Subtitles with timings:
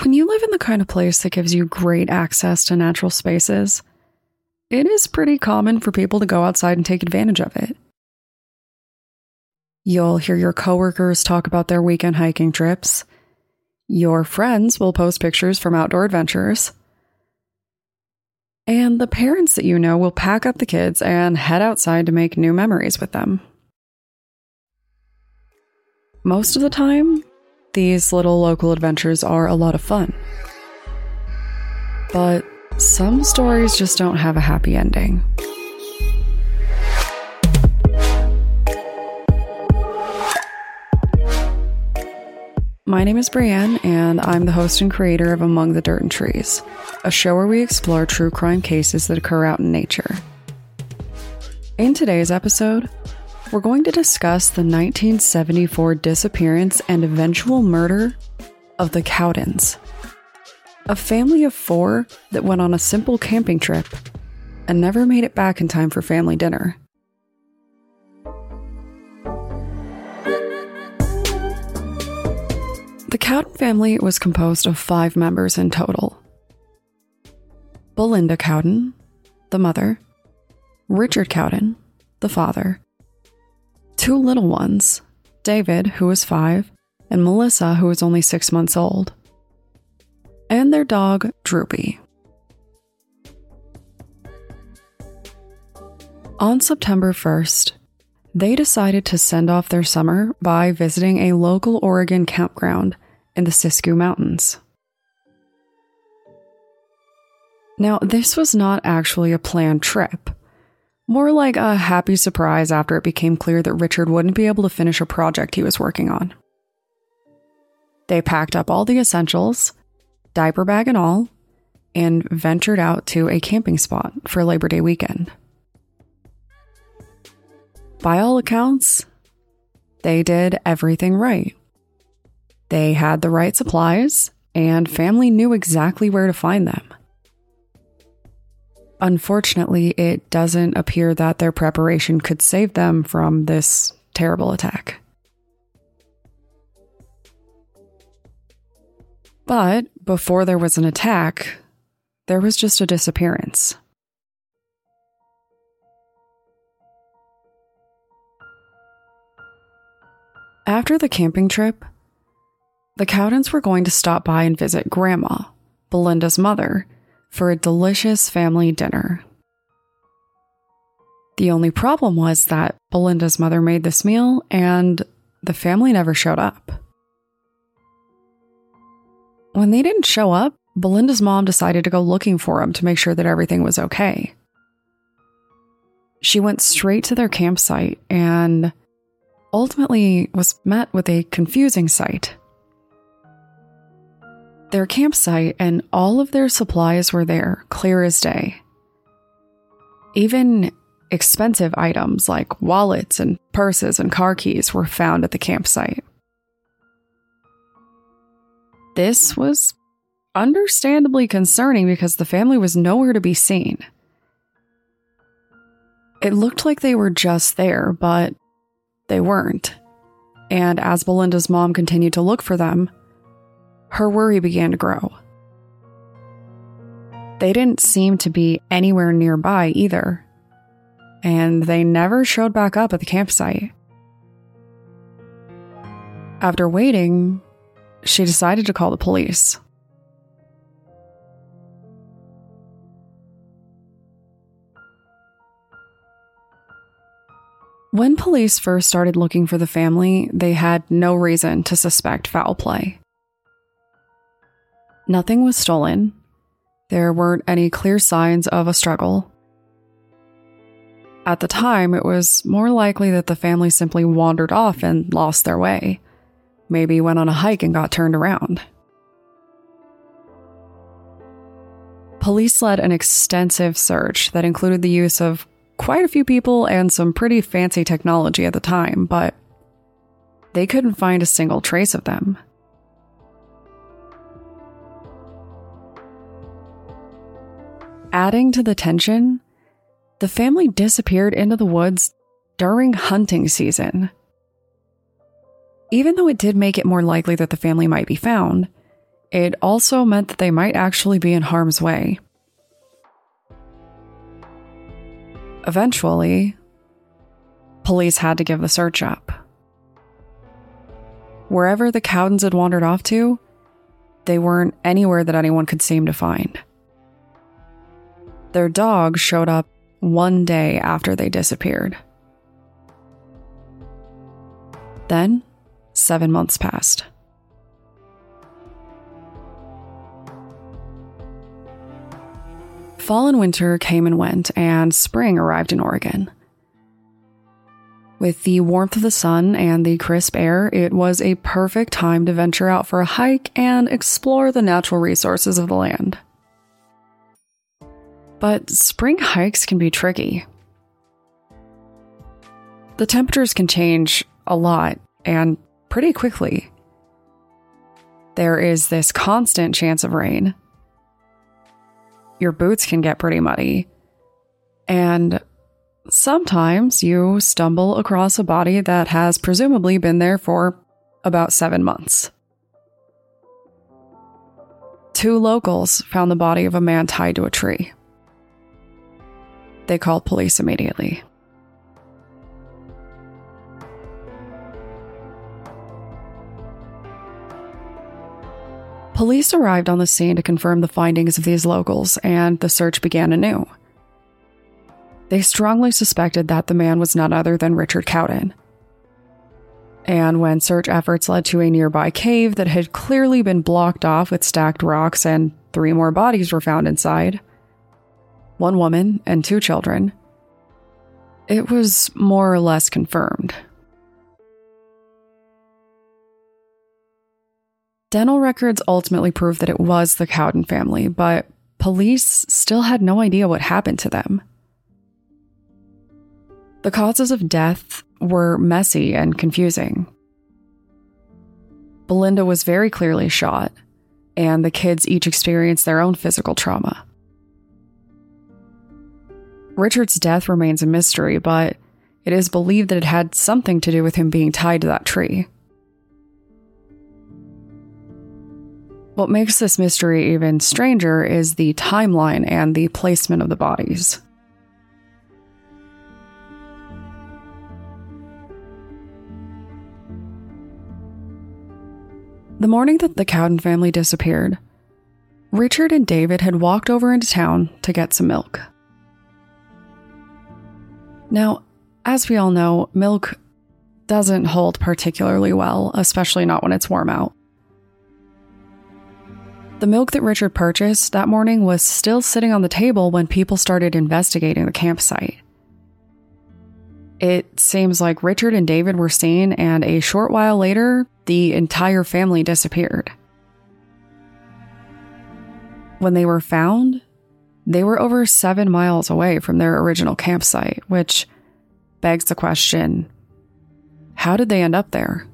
[0.00, 3.10] When you live in the kind of place that gives you great access to natural
[3.10, 3.82] spaces,
[4.70, 7.76] it is pretty common for people to go outside and take advantage of it.
[9.84, 13.04] You'll hear your coworkers talk about their weekend hiking trips.
[13.88, 16.72] Your friends will post pictures from outdoor adventures.
[18.68, 22.12] And the parents that you know will pack up the kids and head outside to
[22.12, 23.40] make new memories with them.
[26.22, 27.24] Most of the time,
[27.78, 30.12] these little local adventures are a lot of fun.
[32.12, 32.44] But
[32.76, 35.22] some stories just don't have a happy ending.
[42.84, 46.10] My name is Brienne, and I'm the host and creator of Among the Dirt and
[46.10, 46.60] Trees,
[47.04, 50.16] a show where we explore true crime cases that occur out in nature.
[51.76, 52.90] In today's episode,
[53.52, 58.14] we're going to discuss the 1974 disappearance and eventual murder
[58.78, 59.78] of the Cowdens,
[60.86, 63.86] a family of four that went on a simple camping trip
[64.66, 66.76] and never made it back in time for family dinner.
[73.08, 76.22] The Cowden family was composed of five members in total
[77.94, 78.92] Belinda Cowden,
[79.50, 79.98] the mother,
[80.88, 81.76] Richard Cowden,
[82.20, 82.80] the father,
[84.08, 85.02] two little ones,
[85.42, 86.72] David, who was five,
[87.10, 89.12] and Melissa, who was only six months old,
[90.48, 92.00] and their dog, Droopy.
[96.40, 97.72] On September 1st,
[98.34, 102.96] they decided to send off their summer by visiting a local Oregon campground
[103.36, 104.58] in the Siskiyou Mountains.
[107.78, 110.30] Now, this was not actually a planned trip,
[111.08, 114.68] more like a happy surprise after it became clear that Richard wouldn't be able to
[114.68, 116.32] finish a project he was working on.
[118.06, 119.72] They packed up all the essentials,
[120.34, 121.28] diaper bag and all,
[121.94, 125.32] and ventured out to a camping spot for Labor Day weekend
[128.00, 129.04] by all accounts,
[130.02, 131.54] they did everything right.
[132.68, 136.94] They had the right supplies, and family knew exactly where to find them.
[139.00, 145.00] Unfortunately, it doesn't appear that their preparation could save them from this terrible attack.
[149.46, 151.56] But before there was an attack,
[152.26, 153.76] there was just a disappearance.
[160.66, 161.82] After the camping trip,
[162.96, 165.44] the Cowdens were going to stop by and visit Grandma,
[165.88, 166.86] Belinda's mother,
[167.30, 169.24] for a delicious family dinner.
[171.36, 175.02] The only problem was that Belinda's mother made this meal and
[175.42, 176.72] the family never showed up.
[179.52, 182.98] When they didn't show up, Belinda's mom decided to go looking for them to make
[182.98, 184.34] sure that everything was okay.
[186.20, 188.72] She went straight to their campsite and
[189.52, 192.34] ultimately was met with a confusing sight.
[194.70, 198.60] Their campsite and all of their supplies were there, clear as day.
[200.14, 200.70] Even
[201.10, 206.04] expensive items like wallets and purses and car keys were found at the campsite.
[208.94, 209.74] This was
[210.34, 213.78] understandably concerning because the family was nowhere to be seen.
[216.20, 218.34] It looked like they were just there, but
[219.06, 219.76] they weren't.
[220.50, 222.90] And as Belinda's mom continued to look for them,
[223.90, 225.12] her worry began to grow.
[227.40, 230.24] They didn't seem to be anywhere nearby either,
[231.22, 233.70] and they never showed back up at the campsite.
[236.40, 237.40] After waiting,
[238.04, 239.58] she decided to call the police.
[247.90, 252.54] When police first started looking for the family, they had no reason to suspect foul
[252.54, 253.00] play.
[255.10, 256.12] Nothing was stolen.
[256.90, 259.32] There weren't any clear signs of a struggle.
[261.24, 265.46] At the time, it was more likely that the family simply wandered off and lost
[265.46, 266.00] their way.
[266.68, 268.60] Maybe went on a hike and got turned around.
[272.20, 275.46] Police led an extensive search that included the use of
[275.78, 279.34] quite a few people and some pretty fancy technology at the time, but
[280.52, 282.36] they couldn't find a single trace of them.
[288.12, 289.40] Adding to the tension,
[290.20, 292.14] the family disappeared into the woods
[292.56, 294.10] during hunting season.
[295.90, 298.68] Even though it did make it more likely that the family might be found,
[299.30, 302.18] it also meant that they might actually be in harm's way.
[305.66, 306.56] Eventually,
[307.84, 309.32] police had to give the search up.
[311.48, 313.38] Wherever the Cowdens had wandered off to,
[314.24, 316.58] they weren't anywhere that anyone could seem to find.
[318.52, 319.66] Their dog showed up
[320.00, 321.96] one day after they disappeared.
[325.08, 325.42] Then,
[325.92, 327.04] seven months passed.
[332.98, 336.30] Fall and winter came and went, and spring arrived in Oregon.
[338.18, 342.26] With the warmth of the sun and the crisp air, it was a perfect time
[342.26, 346.18] to venture out for a hike and explore the natural resources of the land.
[348.40, 350.46] But spring hikes can be tricky.
[352.96, 355.56] The temperatures can change a lot and
[355.88, 356.70] pretty quickly.
[358.34, 360.54] There is this constant chance of rain.
[362.38, 363.88] Your boots can get pretty muddy.
[364.86, 365.40] And
[366.08, 370.78] sometimes you stumble across a body that has presumably been there for
[371.24, 372.30] about seven months.
[375.12, 377.92] Two locals found the body of a man tied to a tree.
[379.88, 381.22] They called police immediately.
[389.14, 393.00] Police arrived on the scene to confirm the findings of these locals, and the search
[393.00, 393.66] began anew.
[395.30, 398.54] They strongly suspected that the man was none other than Richard Cowden.
[400.04, 404.30] And when search efforts led to a nearby cave that had clearly been blocked off
[404.30, 407.40] with stacked rocks and three more bodies were found inside
[408.58, 410.12] one woman and two children
[411.48, 413.54] it was more or less confirmed.
[418.10, 421.46] Dental records ultimately proved that it was the Cowden family, but
[421.78, 424.42] police still had no idea what happened to them.
[426.82, 430.06] The causes of death were messy and confusing.
[432.06, 433.72] Belinda was very clearly shot,
[434.36, 437.07] and the kids each experienced their own physical trauma.
[439.78, 441.76] Richard's death remains a mystery, but
[442.24, 445.04] it is believed that it had something to do with him being tied to that
[445.04, 445.46] tree.
[449.14, 454.20] What makes this mystery even stranger is the timeline and the placement of the bodies.
[462.58, 464.58] The morning that the Cowden family disappeared,
[465.52, 468.60] Richard and David had walked over into town to get some milk.
[471.30, 471.62] Now,
[472.04, 473.38] as we all know, milk
[474.06, 477.34] doesn't hold particularly well, especially not when it's warm out.
[479.80, 483.56] The milk that Richard purchased that morning was still sitting on the table when people
[483.56, 485.36] started investigating the campsite.
[487.20, 492.04] It seems like Richard and David were seen, and a short while later, the entire
[492.04, 493.12] family disappeared.
[495.98, 497.02] When they were found,
[497.68, 501.28] they were over seven miles away from their original campsite, which
[502.00, 503.08] begs the question
[504.14, 505.28] how did they end up there?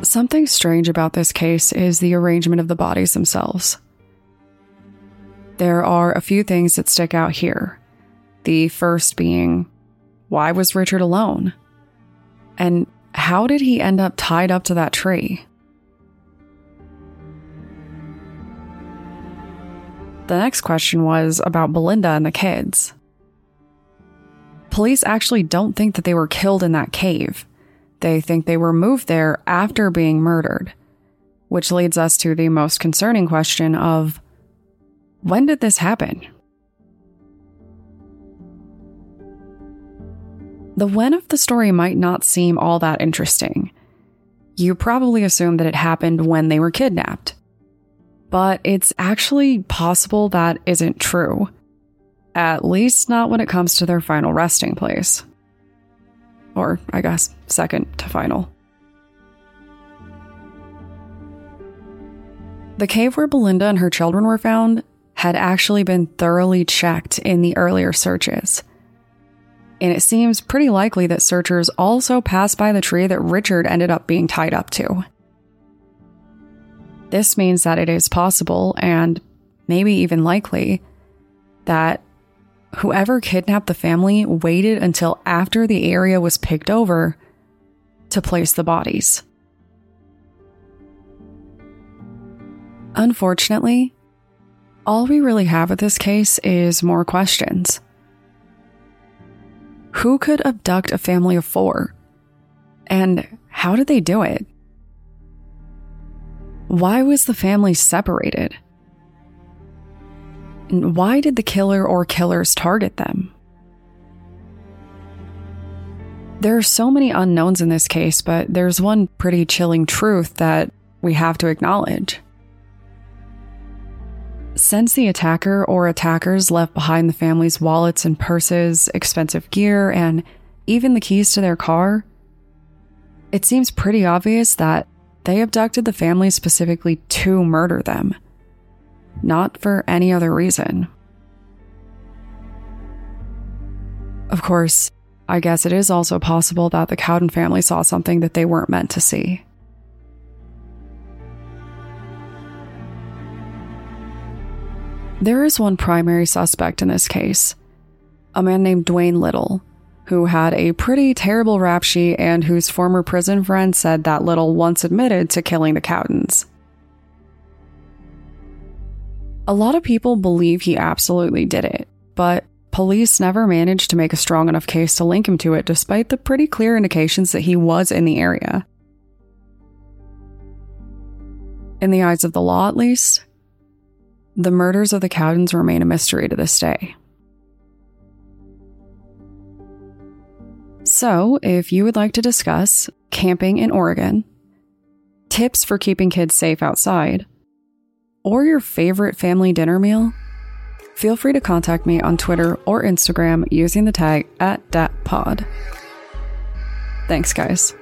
[0.00, 3.78] Something strange about this case is the arrangement of the bodies themselves.
[5.58, 7.78] There are a few things that stick out here.
[8.44, 9.68] The first being,
[10.28, 11.52] why was Richard alone?
[12.56, 15.44] And how did he end up tied up to that tree?
[20.28, 22.92] The next question was about Belinda and the kids.
[24.70, 27.46] Police actually don't think that they were killed in that cave.
[28.00, 30.74] They think they were moved there after being murdered,
[31.48, 34.20] which leads us to the most concerning question of
[35.22, 36.26] when did this happen?
[40.78, 43.72] The when of the story might not seem all that interesting.
[44.54, 47.34] You probably assume that it happened when they were kidnapped.
[48.30, 51.48] But it's actually possible that isn't true.
[52.36, 55.24] At least not when it comes to their final resting place.
[56.54, 58.48] Or, I guess, second to final.
[62.76, 67.42] The cave where Belinda and her children were found had actually been thoroughly checked in
[67.42, 68.62] the earlier searches.
[69.80, 73.90] And it seems pretty likely that searchers also passed by the tree that Richard ended
[73.90, 75.04] up being tied up to.
[77.10, 79.20] This means that it is possible and
[79.66, 80.82] maybe even likely
[81.64, 82.02] that
[82.76, 87.16] whoever kidnapped the family waited until after the area was picked over
[88.10, 89.22] to place the bodies.
[92.94, 93.94] Unfortunately,
[94.86, 97.80] all we really have with this case is more questions.
[99.98, 101.92] Who could abduct a family of four?
[102.86, 104.46] And how did they do it?
[106.68, 108.54] Why was the family separated?
[110.68, 113.34] And why did the killer or killers target them?
[116.40, 120.70] There are so many unknowns in this case, but there's one pretty chilling truth that
[121.02, 122.20] we have to acknowledge.
[124.58, 130.24] Since the attacker or attackers left behind the family's wallets and purses, expensive gear, and
[130.66, 132.04] even the keys to their car,
[133.30, 134.88] it seems pretty obvious that
[135.22, 138.16] they abducted the family specifically to murder them,
[139.22, 140.88] not for any other reason.
[144.28, 144.90] Of course,
[145.28, 148.70] I guess it is also possible that the Cowden family saw something that they weren't
[148.70, 149.44] meant to see.
[155.20, 157.56] There is one primary suspect in this case
[158.34, 159.60] a man named Dwayne Little,
[160.04, 164.54] who had a pretty terrible rap sheet and whose former prison friend said that Little
[164.54, 166.46] once admitted to killing the Cowdens.
[169.48, 174.12] A lot of people believe he absolutely did it, but police never managed to make
[174.12, 177.40] a strong enough case to link him to it despite the pretty clear indications that
[177.40, 178.66] he was in the area.
[181.80, 183.24] In the eyes of the law, at least,
[184.38, 186.94] the murders of the Cowdens remain a mystery to this day.
[190.84, 194.24] So, if you would like to discuss camping in Oregon,
[195.28, 197.26] tips for keeping kids safe outside,
[198.22, 200.12] or your favorite family dinner meal,
[200.94, 205.44] feel free to contact me on Twitter or Instagram using the tag at DatPod.
[207.08, 207.74] Thanks, guys.